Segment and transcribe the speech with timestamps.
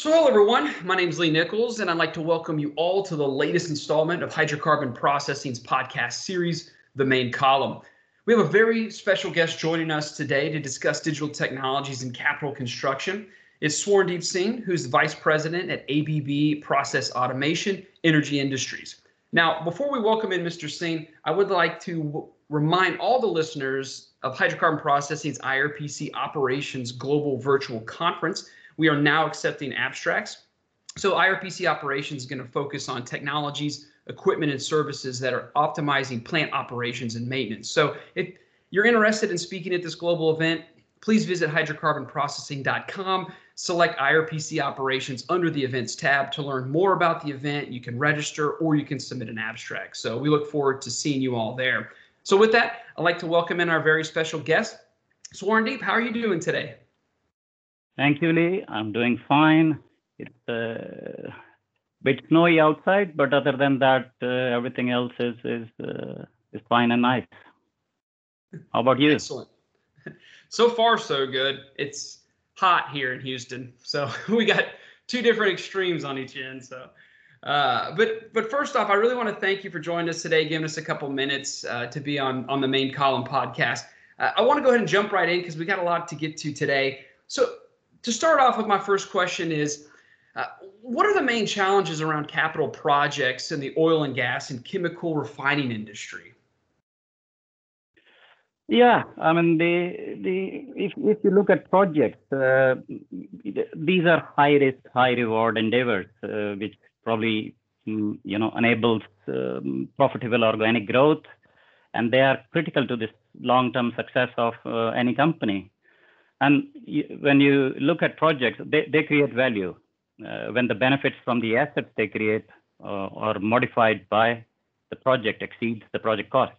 [0.00, 0.72] So, hello everyone.
[0.84, 3.68] My name is Lee Nichols, and I'd like to welcome you all to the latest
[3.68, 7.80] installment of Hydrocarbon Processing's podcast series, The Main Column.
[8.24, 12.54] We have a very special guest joining us today to discuss digital technologies in capital
[12.54, 13.26] construction.
[13.60, 19.00] It's Swarandeep Singh, who's the Vice President at ABB Process Automation Energy Industries.
[19.32, 20.70] Now, before we welcome in Mr.
[20.70, 27.36] Singh, I would like to remind all the listeners of Hydrocarbon Processing's IRPC Operations Global
[27.38, 30.44] Virtual Conference we are now accepting abstracts.
[30.96, 36.24] So IRPC operations is going to focus on technologies, equipment, and services that are optimizing
[36.24, 37.68] plant operations and maintenance.
[37.68, 38.32] So if
[38.70, 40.62] you're interested in speaking at this global event,
[41.00, 47.30] please visit hydrocarbonprocessing.com, select IRPC operations under the events tab to learn more about the
[47.30, 47.68] event.
[47.68, 49.96] You can register or you can submit an abstract.
[49.96, 51.90] So we look forward to seeing you all there.
[52.22, 54.78] So with that, I'd like to welcome in our very special guest.
[55.34, 56.76] Swarandeep, how are you doing today?
[57.98, 58.64] Thank you, Lee.
[58.68, 59.80] I'm doing fine.
[60.20, 61.34] It's a
[62.00, 66.92] bit snowy outside, but other than that, uh, everything else is is uh, is fine
[66.92, 67.26] and nice.
[68.72, 69.12] How about you?
[69.12, 69.48] Excellent.
[70.48, 71.58] So far, so good.
[71.76, 72.20] It's
[72.54, 74.66] hot here in Houston, so we got
[75.08, 76.64] two different extremes on each end.
[76.64, 76.88] So,
[77.42, 80.48] uh, but but first off, I really want to thank you for joining us today,
[80.48, 83.86] giving us a couple minutes uh, to be on on the main column podcast.
[84.20, 86.06] Uh, I want to go ahead and jump right in because we got a lot
[86.08, 87.00] to get to today.
[87.26, 87.56] So
[88.02, 89.88] to start off with, my first question is
[90.36, 90.46] uh,
[90.82, 95.16] what are the main challenges around capital projects in the oil and gas and chemical
[95.16, 96.34] refining industry?
[98.68, 100.36] Yeah, I mean the the
[100.76, 102.74] if if you look at projects, uh,
[103.74, 107.54] these are high risk, high reward endeavors, uh, which probably
[107.88, 111.24] mm, you know enables um, profitable organic growth,
[111.94, 115.70] and they are critical to this long term success of uh, any company.
[116.40, 116.68] And
[117.20, 119.74] when you look at projects, they, they create value.
[120.24, 122.46] Uh, when the benefits from the assets they create
[122.82, 124.44] uh, are modified by
[124.90, 126.54] the project exceeds the project cost.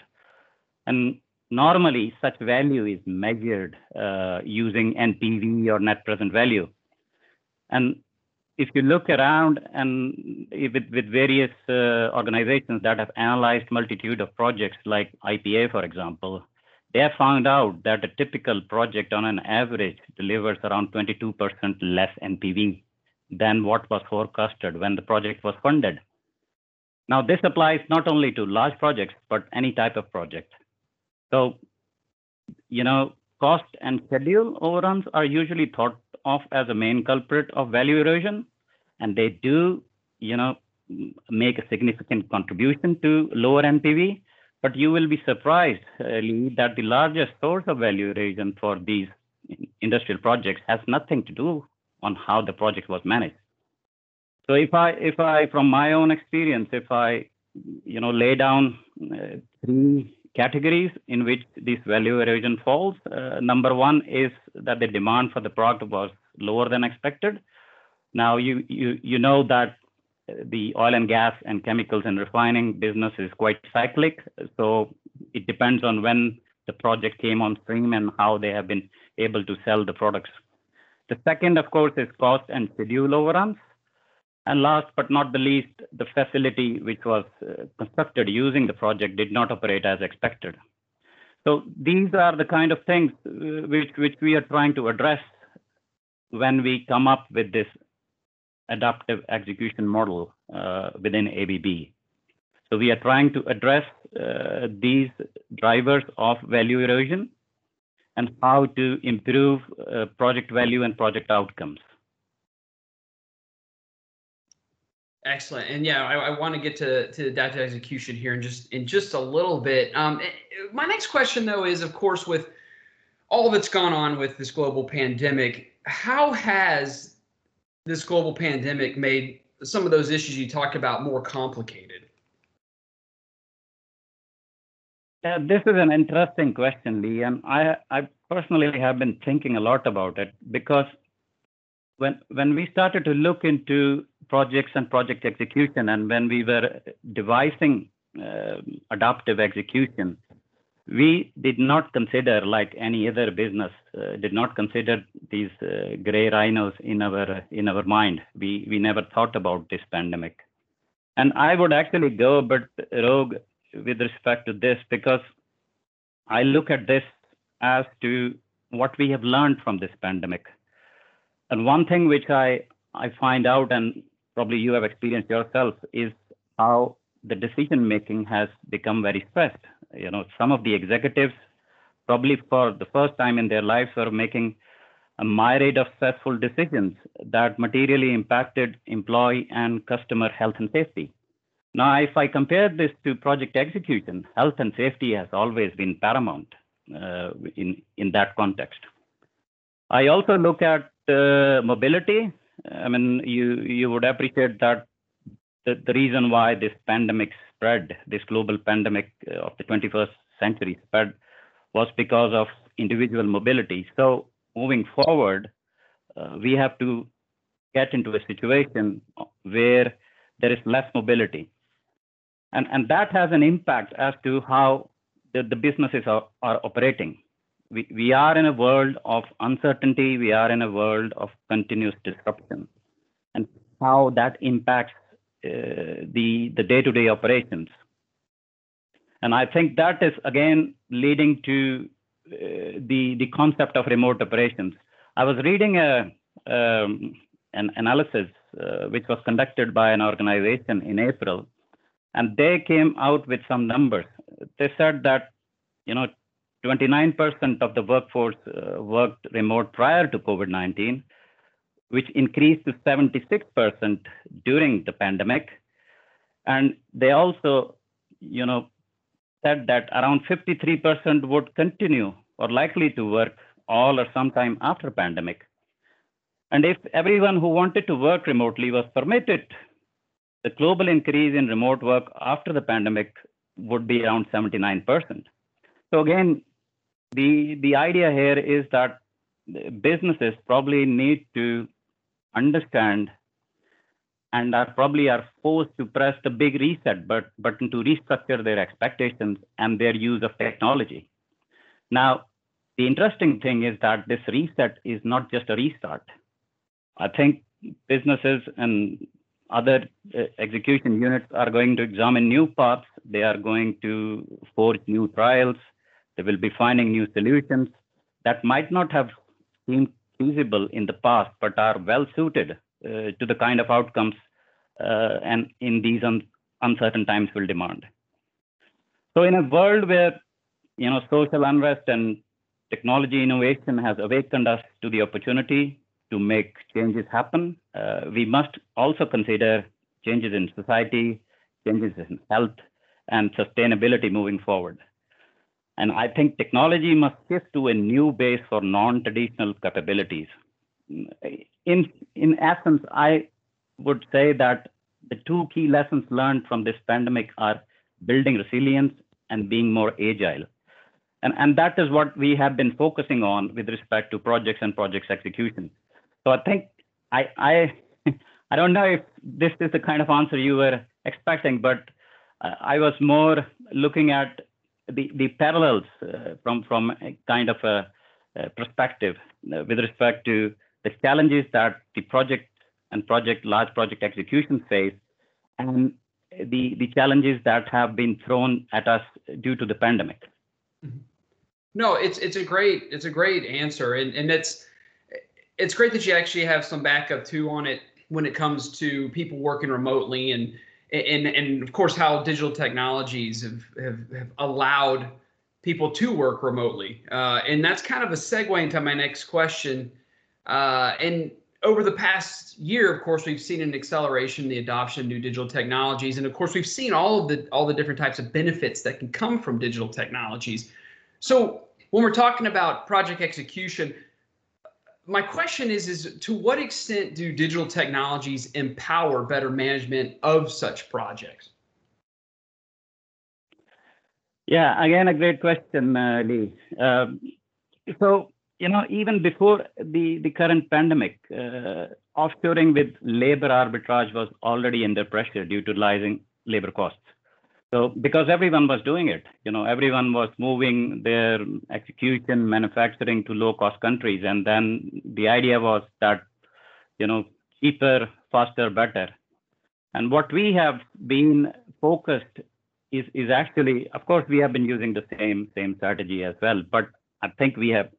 [0.85, 1.19] And
[1.51, 6.69] normally such value is measured uh, using NPV or net present value.
[7.69, 7.97] And
[8.57, 14.35] if you look around and with, with various uh, organizations that have analyzed multitude of
[14.35, 16.43] projects like IPA, for example,
[16.93, 21.33] they have found out that a typical project on an average delivers around 22%
[21.81, 22.81] less NPV
[23.29, 25.99] than what was forecasted when the project was funded.
[27.07, 30.53] Now, this applies not only to large projects, but any type of project.
[31.31, 31.57] So,
[32.69, 37.69] you know, cost and schedule overruns are usually thought of as a main culprit of
[37.69, 38.45] value erosion,
[38.99, 39.83] and they do,
[40.19, 40.55] you know,
[41.29, 44.21] make a significant contribution to lower NPV.
[44.61, 49.07] But you will be surprised, Lee, that the largest source of value erosion for these
[49.81, 51.65] industrial projects has nothing to do
[52.03, 53.35] on how the project was managed.
[54.47, 57.25] So if I, if I, from my own experience, if I,
[57.85, 63.73] you know, lay down uh, three categories in which this value erosion falls, uh, number
[63.73, 67.39] one is that the demand for the product was lower than expected.
[68.13, 69.77] Now you you you know that
[70.45, 74.19] the oil and gas and chemicals and refining business is quite cyclic.
[74.57, 74.93] So
[75.33, 79.43] it depends on when the project came on stream and how they have been able
[79.43, 80.29] to sell the products.
[81.09, 83.57] The second, of course, is cost and schedule overruns.
[84.45, 89.15] And last but not the least, the facility which was uh, constructed using the project
[89.15, 90.55] did not operate as expected.
[91.45, 95.19] So these are the kind of things uh, which, which we are trying to address
[96.31, 97.67] when we come up with this
[98.69, 101.91] adaptive execution model uh, within ABB.
[102.69, 103.83] So we are trying to address
[104.19, 105.09] uh, these
[105.55, 107.29] drivers of value erosion
[108.15, 111.79] and how to improve uh, project value and project outcomes.
[115.25, 118.71] Excellent, and yeah, I, I want to get to to data execution here in just
[118.71, 119.91] in just a little bit.
[119.95, 120.29] Um, eh,
[120.71, 122.49] my next question, though, is of course with
[123.27, 127.15] all that's gone on with this global pandemic, how has
[127.85, 132.05] this global pandemic made some of those issues you talked about more complicated?
[135.23, 139.59] Yeah, this is an interesting question, Lee, and I, I personally have been thinking a
[139.59, 140.85] lot about it because
[141.97, 146.79] when when we started to look into projects and project execution, and when we were
[147.13, 148.61] devising uh,
[148.91, 150.17] adaptive execution,
[150.91, 156.29] we did not consider, like any other business, uh, did not consider these uh, gray
[156.29, 158.21] rhinos in our in our mind.
[158.37, 160.39] We we never thought about this pandemic,
[161.15, 163.35] and I would actually go a bit rogue
[163.73, 165.21] with respect to this because
[166.27, 167.03] I look at this
[167.61, 168.35] as to
[168.71, 170.45] what we have learned from this pandemic.
[171.51, 172.61] And one thing which I
[172.95, 174.01] I find out, and
[174.33, 176.11] probably you have experienced yourself, is
[176.57, 179.63] how the decision making has become very stressed.
[179.93, 181.33] You know, some of the executives,
[182.07, 184.55] probably for the first time in their lives, are making
[185.19, 186.95] a myriad of stressful decisions
[187.25, 191.11] that materially impacted employee and customer health and safety.
[191.73, 196.47] Now, if I compare this to project execution, health and safety has always been paramount
[196.95, 198.79] uh, in, in that context.
[199.91, 202.31] I also look at uh, mobility.
[202.71, 204.87] I mean, you, you would appreciate that
[205.65, 210.09] the, the reason why this pandemic spread, this global pandemic uh, of the 21st
[210.39, 211.13] century spread,
[211.73, 212.47] was because of
[212.77, 213.85] individual mobility.
[213.95, 215.49] So moving forward,
[216.15, 217.07] uh, we have to
[217.73, 219.01] get into a situation
[219.43, 219.93] where
[220.39, 221.49] there is less mobility.
[222.53, 224.89] And, and that has an impact as to how
[225.33, 227.19] the, the businesses are, are operating.
[227.69, 231.93] We, we are in a world of uncertainty, we are in a world of continuous
[232.03, 232.67] disruption,
[233.35, 233.47] and
[233.79, 234.93] how that impacts
[235.43, 237.69] the, the day-to-day operations.
[239.21, 241.89] And I think that is again leading to
[242.31, 244.73] uh, the, the concept of remote operations.
[245.17, 246.11] I was reading a,
[246.47, 247.15] um,
[247.53, 248.27] an analysis
[248.59, 251.47] uh, which was conducted by an organization in April,
[252.13, 254.05] and they came out with some numbers.
[254.57, 255.29] They said that,
[255.85, 256.07] you know,
[256.65, 261.03] 29% of the workforce uh, worked remote prior to COVID-19,
[261.89, 263.99] which increased to 76%
[264.45, 265.49] during the pandemic.
[266.45, 267.75] And they also,
[268.19, 268.67] you know,
[269.43, 273.33] said that around 53% would continue or likely to work
[273.67, 275.45] all or sometime after pandemic.
[276.51, 279.45] And if everyone who wanted to work remotely was permitted,
[280.43, 283.13] the global increase in remote work after the pandemic
[283.57, 285.23] would be around 79%.
[285.93, 286.41] So again,
[287.11, 288.99] the, the idea here is that
[289.81, 291.67] businesses probably need to
[292.35, 293.09] understand
[294.31, 299.37] and are probably are forced to press the big reset button to restructure their expectations
[299.57, 301.09] and their use of technology.
[301.89, 302.25] Now,
[302.77, 306.03] the interesting thing is that this reset is not just a restart.
[306.97, 307.43] I think
[307.87, 309.05] businesses and
[309.49, 312.85] other uh, execution units are going to examine new paths.
[313.03, 315.55] They are going to forge new trials.
[316.15, 317.69] They will be finding new solutions
[318.25, 319.09] that might not have
[319.65, 324.15] seemed feasible in the past, but are well suited uh, to the kind of outcomes
[324.79, 326.21] uh, and in these un
[326.61, 327.85] uncertain times will demand.
[329.17, 330.19] So in a world where
[330.77, 332.17] you know social unrest and
[332.69, 335.79] technology innovation has awakened us to the opportunity
[336.11, 339.65] to make changes happen, uh, we must also consider
[340.05, 341.21] changes in society,
[341.67, 342.57] changes in health,
[343.09, 344.77] and sustainability moving forward.
[345.79, 350.27] And I think technology must shift to a new base for non-traditional capabilities.
[351.65, 353.29] In, in essence, I
[353.77, 354.71] would say that
[355.09, 357.63] the two key lessons learned from this pandemic are
[358.05, 358.93] building resilience
[359.29, 360.43] and being more agile.
[361.23, 364.75] And, and that is what we have been focusing on with respect to projects and
[364.75, 365.71] projects execution.
[366.25, 366.65] So I think
[367.11, 367.73] I I
[368.51, 371.89] I don't know if this is the kind of answer you were expecting, but
[372.41, 374.41] uh, I was more looking at
[374.91, 377.87] the the parallels uh, from from a kind of a,
[378.35, 379.15] a perspective
[379.53, 382.49] uh, with respect to the challenges that the project
[382.91, 384.93] and project large project execution face,
[385.57, 385.93] and
[386.31, 389.01] the the challenges that have been thrown at us
[389.41, 390.23] due to the pandemic.
[391.75, 394.65] No, it's it's a great it's a great answer, and and it's
[395.57, 399.09] it's great that you actually have some backup too on it when it comes to
[399.09, 400.53] people working remotely and
[400.91, 405.07] and and of course how digital technologies have have, have allowed
[405.61, 407.03] people to work remotely.
[407.11, 409.91] Uh, and that's kind of a segue into my next question.
[410.45, 411.31] Uh, and
[411.63, 415.19] over the past year of course we've seen an acceleration in the adoption of new
[415.19, 416.17] digital technologies.
[416.17, 418.99] And of course we've seen all of the all the different types of benefits that
[418.99, 420.71] can come from digital technologies.
[421.19, 423.93] So when we're talking about project execution
[425.09, 430.89] my question is is to what extent do digital technologies empower better management of such
[430.89, 431.49] projects?
[434.45, 436.53] Yeah again a great question uh, lee.
[436.79, 437.19] Um,
[437.99, 444.29] so you know even before the the current pandemic uh, offshoring with labor arbitrage was
[444.43, 446.99] already under pressure due to rising labor costs
[447.71, 453.33] so because everyone was doing it, you know, everyone was moving their execution manufacturing to
[453.33, 454.23] low cost countries.
[454.25, 456.23] And then the idea was that,
[456.97, 457.25] you know,
[457.61, 459.09] cheaper, faster, better.
[459.93, 462.39] And what we have been focused
[462.91, 466.63] is, is actually, of course, we have been using the same, same strategy as well.
[466.71, 466.89] But
[467.21, 467.89] I think we have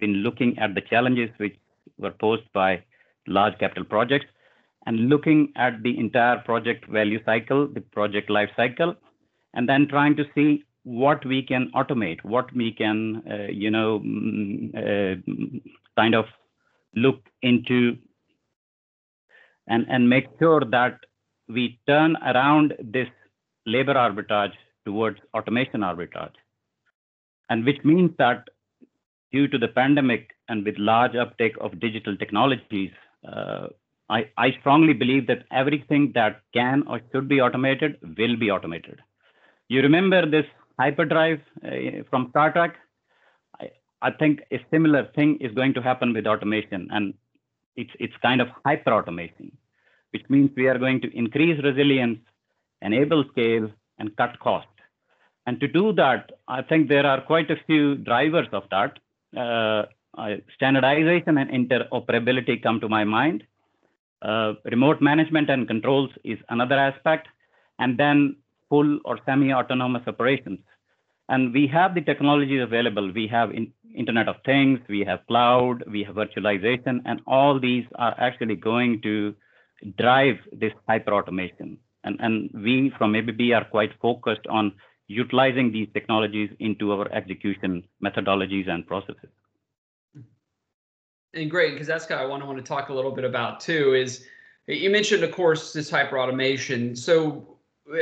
[0.00, 1.56] been looking at the challenges which
[1.98, 2.82] were posed by
[3.28, 4.26] large capital projects
[4.86, 8.94] and looking at the entire project value cycle, the project life cycle,
[9.54, 14.00] and then trying to see what we can automate, what we can, uh, you know,
[14.00, 15.16] mm, uh,
[15.96, 16.26] kind of
[16.94, 17.96] look into
[19.66, 20.98] and, and make sure that
[21.48, 23.08] we turn around this
[23.66, 24.52] labor arbitrage
[24.84, 26.34] towards automation arbitrage.
[27.48, 28.48] And which means that
[29.32, 32.90] due to the pandemic and with large uptake of digital technologies,
[33.26, 33.68] uh,
[34.10, 39.00] I, I strongly believe that everything that can or should be automated will be automated.
[39.68, 40.46] You remember this
[40.78, 42.76] hyperdrive uh, from Star Trek?
[43.60, 43.70] I,
[44.02, 47.14] I think a similar thing is going to happen with automation, and
[47.76, 49.56] it's it's kind of hyper automation,
[50.12, 52.18] which means we are going to increase resilience,
[52.82, 54.66] enable scale, and cut cost.
[55.46, 58.98] And to do that, I think there are quite a few drivers of that.
[59.36, 59.86] Uh,
[60.54, 63.44] standardization and interoperability come to my mind.
[64.24, 67.28] Uh, remote management and controls is another aspect.
[67.78, 68.36] And then
[68.68, 70.60] full or semi-autonomous operations.
[71.28, 73.12] And we have the technologies available.
[73.12, 77.84] We have in, Internet of Things, we have cloud, we have virtualization, and all these
[77.94, 79.34] are actually going to
[79.98, 81.78] drive this hyper automation.
[82.02, 84.72] And, and we from ABB are quite focused on
[85.06, 89.30] utilizing these technologies into our execution methodologies and processes.
[91.34, 93.60] And great, because that's kind of what I want to talk a little bit about
[93.60, 93.94] too.
[93.94, 94.26] Is
[94.66, 96.94] you mentioned, of course, this hyper automation.
[96.94, 97.56] So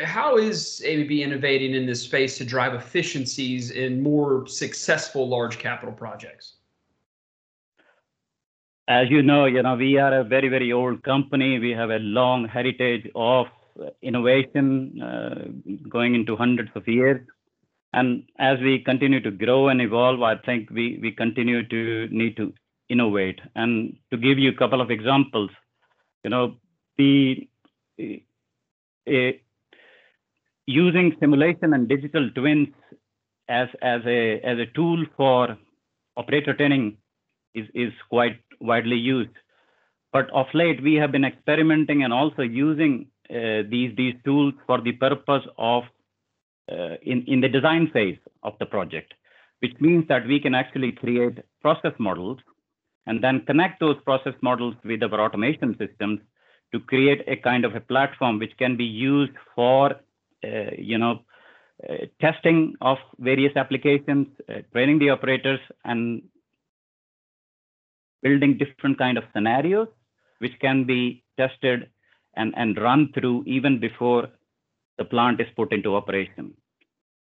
[0.05, 5.93] how is ABB innovating in this space to drive efficiencies in more successful large capital
[5.93, 6.55] projects?
[8.89, 11.59] As you know, you know, we are a very, very old company.
[11.59, 13.47] We have a long heritage of
[14.03, 15.45] innovation uh,
[15.89, 17.27] going into hundreds of years.
[17.95, 22.37] And as we continue to grow and evolve, I think we, we continue to need
[22.37, 22.53] to
[22.93, 23.41] innovate.
[23.55, 25.51] And to give you a couple of examples,
[26.25, 26.57] you know,
[26.99, 27.49] the
[29.09, 29.41] a,
[30.67, 32.69] using simulation and digital twins
[33.49, 35.57] as as a as a tool for
[36.17, 36.99] operator training
[37.55, 39.37] is is quite widely used.
[40.13, 44.81] But of late, we have been experimenting and also using uh, these these tools for
[44.81, 45.85] the purpose of
[46.71, 49.15] uh, in in the design phase of the project,
[49.61, 52.39] which means that we can actually create process models
[53.07, 56.21] and then connect those process models with our automation systems
[56.73, 59.95] to create a kind of a platform which can be used for
[60.45, 61.21] uh, you know,
[61.89, 66.23] uh, testing of various applications, uh, training the operators, and
[68.23, 69.89] building different kind of scenarios
[70.39, 71.89] which can be tested
[72.35, 74.29] and, and run through even before
[74.99, 76.53] the plant is put into operation.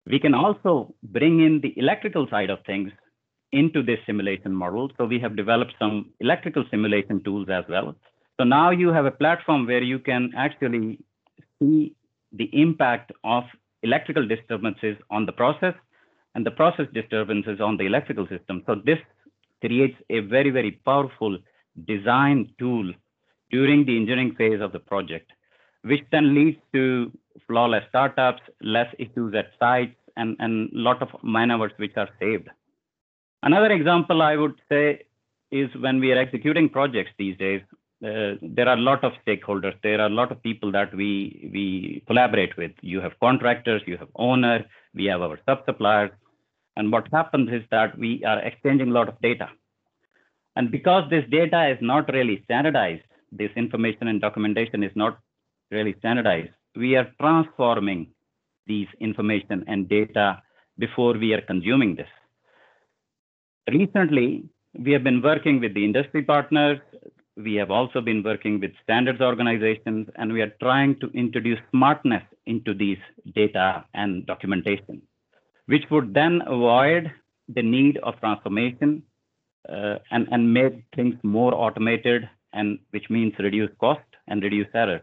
[0.06, 2.90] We can also bring in the electrical side of things
[3.60, 4.90] into this simulation model.
[4.96, 7.94] So we have developed some electrical simulation tools as well.
[8.38, 10.98] So now you have a platform where you can actually
[11.58, 11.94] see
[12.32, 13.44] the impact of
[13.82, 15.75] electrical disturbances on the process
[16.34, 18.62] and the process disturbances on the electrical system.
[18.66, 18.98] So this
[19.62, 21.38] creates a very, very powerful
[21.86, 22.92] design tool
[23.50, 25.30] during the engineering phase of the project,
[25.82, 27.10] which then leads to
[27.46, 32.48] flawless startups, less issues at sites, and a lot of man hours which are saved.
[33.43, 35.02] Another example I would say
[35.50, 37.62] is when we are executing projects these days,
[38.05, 39.75] uh, there are a lot of stakeholders.
[39.83, 42.73] There are a lot of people that we we collaborate with.
[42.83, 44.64] You have contractors, you have owner,
[44.95, 46.11] we have our sub suppliers,
[46.76, 49.49] and what happens is that we are exchanging a lot of data.
[50.57, 55.19] And because this data is not really standardized, this information and documentation is not
[55.71, 58.09] really standardized, we are transforming
[58.66, 60.43] these information and data
[60.78, 62.09] before we are consuming this.
[63.68, 66.78] Recently, we have been working with the industry partners,
[67.37, 72.23] we have also been working with standards organizations, and we are trying to introduce smartness
[72.46, 72.99] into these
[73.35, 75.02] data and documentation,
[75.66, 77.12] which would then avoid
[77.54, 79.02] the need of transformation
[79.68, 85.02] uh, and, and make things more automated, and which means reduce cost and reduce errors.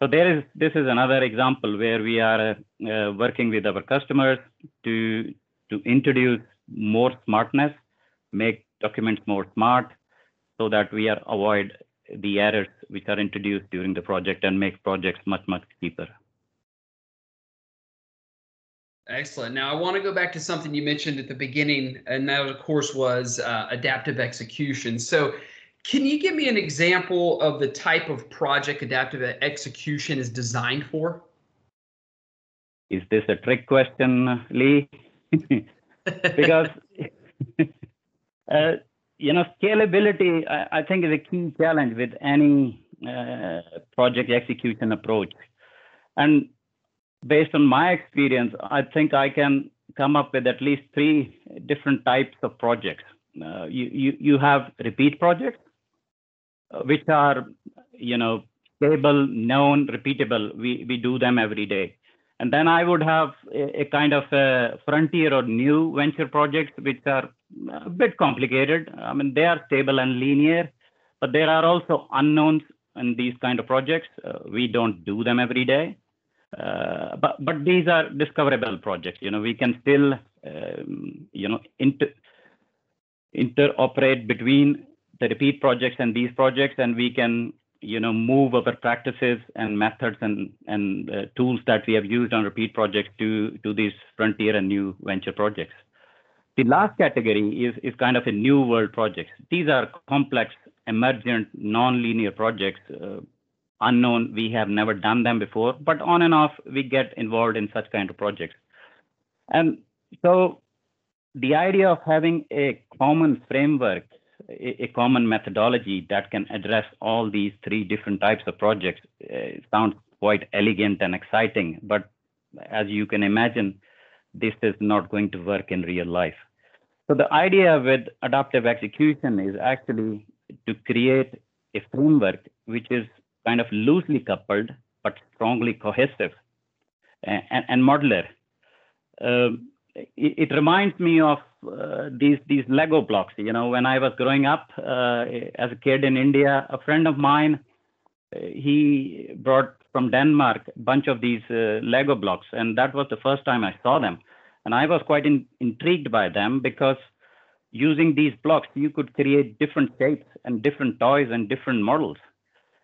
[0.00, 4.38] So there is this is another example where we are uh, working with our customers
[4.84, 5.32] to
[5.70, 7.72] to introduce more smartness,
[8.32, 9.92] make documents more smart,
[10.58, 11.72] so that we are avoid
[12.18, 16.08] the errors which are introduced during the project and make projects much, much cheaper.
[19.08, 19.54] Excellent.
[19.54, 22.46] Now, I want to go back to something you mentioned at the beginning, and that,
[22.46, 24.98] of course, was uh, adaptive execution.
[24.98, 25.34] So,
[25.84, 30.86] can you give me an example of the type of project adaptive execution is designed
[30.86, 31.22] for?
[32.90, 34.88] Is this a trick question, Lee?
[36.36, 36.68] because
[38.52, 38.72] uh,
[39.18, 43.60] you know, scalability, I, I, think, is a key challenge with any uh,
[43.94, 45.32] project execution approach.
[46.16, 46.48] And
[47.26, 52.04] based on my experience, I think I can come up with at least three different
[52.04, 53.04] types of projects.
[53.40, 55.58] Uh, you, you, you have repeat projects,
[56.72, 57.46] uh, which are,
[57.92, 58.42] you know,
[58.76, 60.54] stable, known, repeatable.
[60.56, 61.96] We, we do them every day.
[62.42, 66.72] And then I would have a, a kind of a frontier or new venture projects,
[66.82, 67.30] which are
[67.72, 68.92] a bit complicated.
[68.98, 70.68] I mean, they are stable and linear,
[71.20, 72.62] but there are also unknowns
[72.96, 74.08] in these kind of projects.
[74.24, 75.96] Uh, we don't do them every day.
[76.58, 79.20] Uh, but but these are discoverable projects.
[79.22, 82.08] You know, we can still um, you know inter
[83.36, 84.84] interoperate between
[85.20, 89.78] the repeat projects and these projects, and we can you know move our practices and
[89.78, 93.92] methods and and uh, tools that we have used on repeat projects to to these
[94.16, 95.74] frontier and new venture projects.
[96.56, 99.30] The last category is is kind of a new world projects.
[99.50, 100.54] These are complex
[100.86, 103.20] emergent non-linear projects uh,
[103.80, 104.32] unknown.
[104.34, 107.90] We have never done them before but on and off we get involved in such
[107.90, 108.54] kind of projects.
[109.50, 109.78] And
[110.22, 110.62] so
[111.34, 114.04] the idea of having a common framework
[114.60, 119.00] a, common methodology that can address all these three different types of projects
[119.32, 122.10] uh, sounds quite elegant and exciting, but
[122.66, 123.80] as you can imagine,
[124.34, 126.34] this is not going to work in real life.
[127.08, 130.26] So the idea with adaptive execution is actually
[130.66, 131.34] to create
[131.74, 133.06] a framework which is
[133.46, 134.70] kind of loosely coupled
[135.02, 136.32] but strongly cohesive
[137.24, 138.24] and, and, and modular.
[139.20, 143.34] Um, it, it, reminds me of uh, these these Lego blocks.
[143.36, 145.24] You know, when I was growing up uh,
[145.56, 147.60] as a kid in India, a friend of mine
[148.34, 153.06] uh, he brought from Denmark a bunch of these uh, Lego blocks, and that was
[153.10, 154.18] the first time I saw them,
[154.64, 156.96] and I was quite in, intrigued by them because
[157.70, 162.18] using these blocks you could create different shapes and different toys and different models,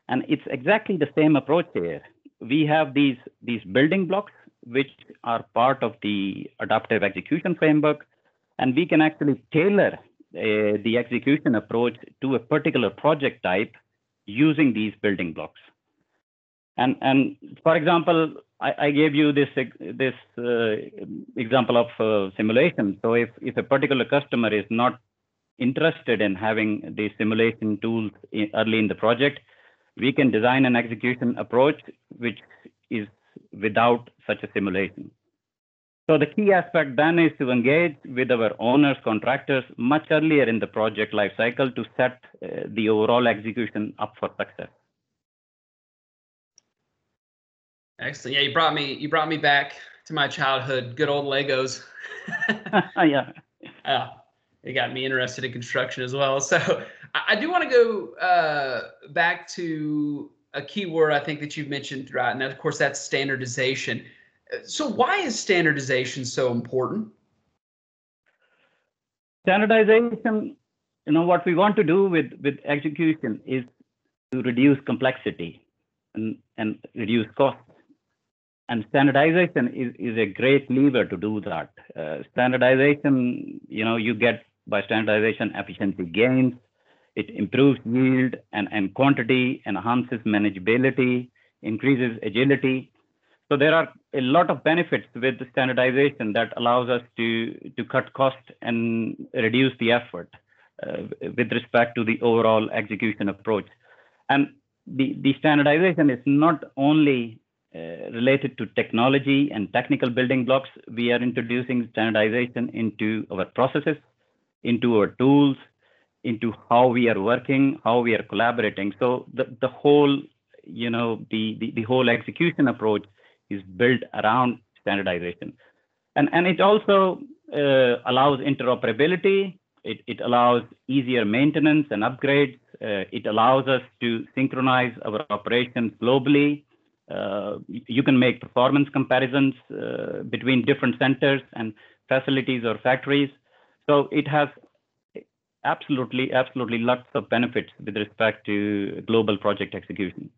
[0.09, 2.03] and it's exactly the same approach here.
[2.41, 4.33] We have these these building blocks
[4.65, 4.91] which
[5.25, 8.07] are part of the adaptive execution framework.
[8.59, 9.99] And we can actually tailor
[10.37, 13.73] uh, the execution approach to a particular project type
[14.27, 15.61] using these building blocks.
[16.77, 19.49] And, and for example, I, I gave you this,
[19.81, 20.77] this uh,
[21.37, 22.99] example of uh, simulation.
[23.03, 25.01] So if, if a particular customer is not
[25.59, 29.41] interested in having the simulation tools in, early in the project,
[29.97, 31.81] we can design an execution approach
[32.19, 32.39] which
[32.91, 33.07] is
[33.61, 35.11] without such a simulation.
[36.09, 40.59] So the key aspect then is to engage with our owners, contractors much earlier in
[40.59, 44.71] the project lifecycle to set uh, the overall execution up for success.
[48.01, 48.37] Excellent.
[48.37, 49.75] Yeah, you brought me you brought me back
[50.07, 50.97] to my childhood.
[50.97, 51.85] Good old Legos.
[52.97, 53.33] yeah.
[53.85, 54.09] Yeah.
[54.65, 56.41] It got me interested in construction as well.
[56.41, 56.59] So
[57.15, 61.57] I, I do want to go uh, back to a key word I think that
[61.57, 64.05] you've mentioned throughout, and of course that's standardization.
[64.65, 67.09] So why is standardization so important?
[69.47, 70.57] Standardization,
[71.07, 73.65] you know, what we want to do with with execution is
[74.33, 75.67] to reduce complexity
[76.15, 77.59] and and reduce cost.
[78.71, 81.71] And standardization is, is a great lever to do that.
[81.97, 86.53] Uh, standardization, you know, you get by standardization efficiency gains,
[87.17, 91.31] it improves yield and, and quantity, enhances manageability,
[91.63, 92.93] increases agility.
[93.49, 97.85] So there are a lot of benefits with the standardization that allows us to, to
[97.85, 100.29] cut cost and reduce the effort
[100.87, 101.05] uh,
[101.37, 103.67] with respect to the overall execution approach.
[104.29, 104.49] And
[104.87, 107.41] the, the standardization is not only
[107.75, 110.69] uh, related to technology and technical building blocks.
[110.91, 113.97] We are introducing standardization into our processes,
[114.63, 115.57] into our tools,
[116.25, 118.95] into how we are working, how we are collaborating.
[118.99, 120.21] So the, the whole,
[120.65, 123.05] you know, the, the, the whole execution approach
[123.51, 125.53] is built around standardization.
[126.17, 127.21] And, and it also
[127.55, 129.59] uh, allows interoperability.
[129.85, 132.59] It, it allows easier maintenance and upgrades.
[132.83, 136.65] Uh, it allows us to synchronize our operations globally.
[137.11, 141.73] Uh, you can make performance comparisons uh, between different centers and
[142.09, 143.31] facilities or factories.
[143.89, 144.49] So it has
[145.65, 150.31] absolutely, absolutely lots of benefits with respect to global project execution.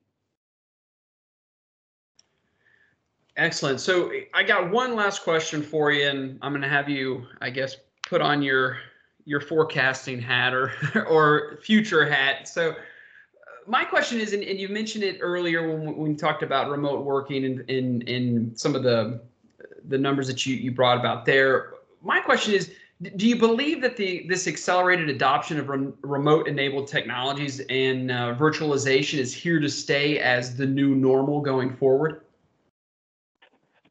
[3.36, 3.80] Excellent.
[3.80, 7.50] So I got one last question for you, and I'm going to have you, I
[7.50, 8.78] guess, put on your
[9.24, 10.72] your forecasting hat or
[11.08, 12.48] or future hat.
[12.48, 12.74] So uh,
[13.66, 17.04] my question is, and, and you mentioned it earlier when, when we talked about remote
[17.04, 19.20] working and in in some of the
[19.88, 21.74] the numbers that you you brought about there.
[22.02, 22.72] My question is,
[23.16, 28.34] do you believe that the this accelerated adoption of re- remote enabled technologies and uh,
[28.38, 32.22] virtualization is here to stay as the new normal going forward?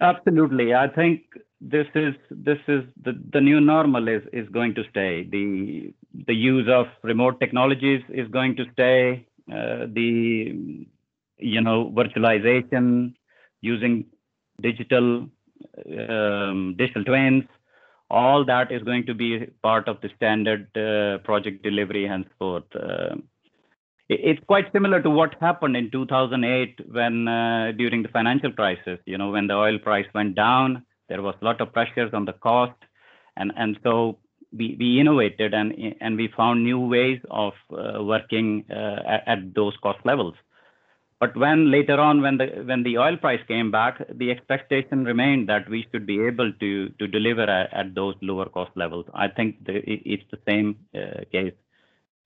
[0.01, 0.73] Absolutely.
[0.73, 1.21] I think
[1.61, 5.23] this is this is the, the new normal is is going to stay.
[5.29, 5.93] The
[6.27, 9.25] the use of remote technologies is going to stay.
[9.51, 10.85] Uh, the
[11.37, 13.13] you know virtualization
[13.61, 14.05] using
[14.61, 15.27] digital
[16.09, 17.43] um, digital twins
[18.09, 22.63] all that is going to be part of the standard uh, project delivery henceforth.
[22.75, 23.15] Uh,
[24.09, 29.17] it's quite similar to what happened in 2008 when uh, during the financial crisis, you
[29.17, 32.33] know, when the oil price went down, there was a lot of pressures on the
[32.33, 32.73] cost.
[33.37, 34.17] And, and so
[34.51, 39.53] we, we innovated and, and we found new ways of uh, working uh, at, at
[39.53, 40.33] those cost levels.
[41.19, 45.49] But when later on, when the when the oil price came back, the expectation remained
[45.49, 49.05] that we should be able to to deliver at, at those lower cost levels.
[49.13, 51.53] I think the, it's the same uh, case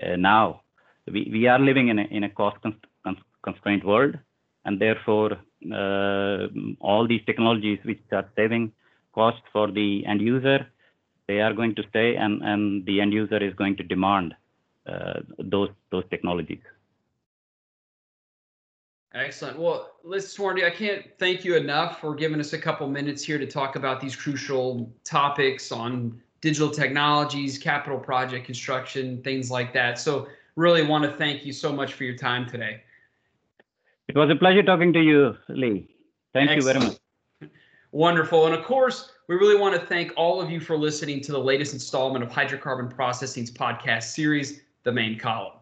[0.05, 0.61] uh, now.
[1.07, 2.57] We we are living in a in a cost
[3.43, 4.17] constrained world,
[4.65, 5.33] and therefore
[5.71, 6.47] uh,
[6.79, 8.71] all these technologies which are saving
[9.13, 10.65] cost for the end user,
[11.27, 14.33] they are going to stay, and and the end user is going to demand
[14.87, 16.61] uh, those those technologies.
[19.13, 19.59] Excellent.
[19.59, 23.37] Well, Liz Swarndy, I can't thank you enough for giving us a couple minutes here
[23.37, 29.99] to talk about these crucial topics on digital technologies, capital project construction, things like that.
[29.99, 32.81] So really want to thank you so much for your time today.
[34.07, 35.89] It was a pleasure talking to you, Lee.
[36.33, 36.75] Thank Excellent.
[36.75, 36.99] you very much.
[37.91, 38.47] Wonderful.
[38.47, 41.39] And of course, we really want to thank all of you for listening to the
[41.39, 45.53] latest installment of Hydrocarbon Processing's podcast series, The Main Column.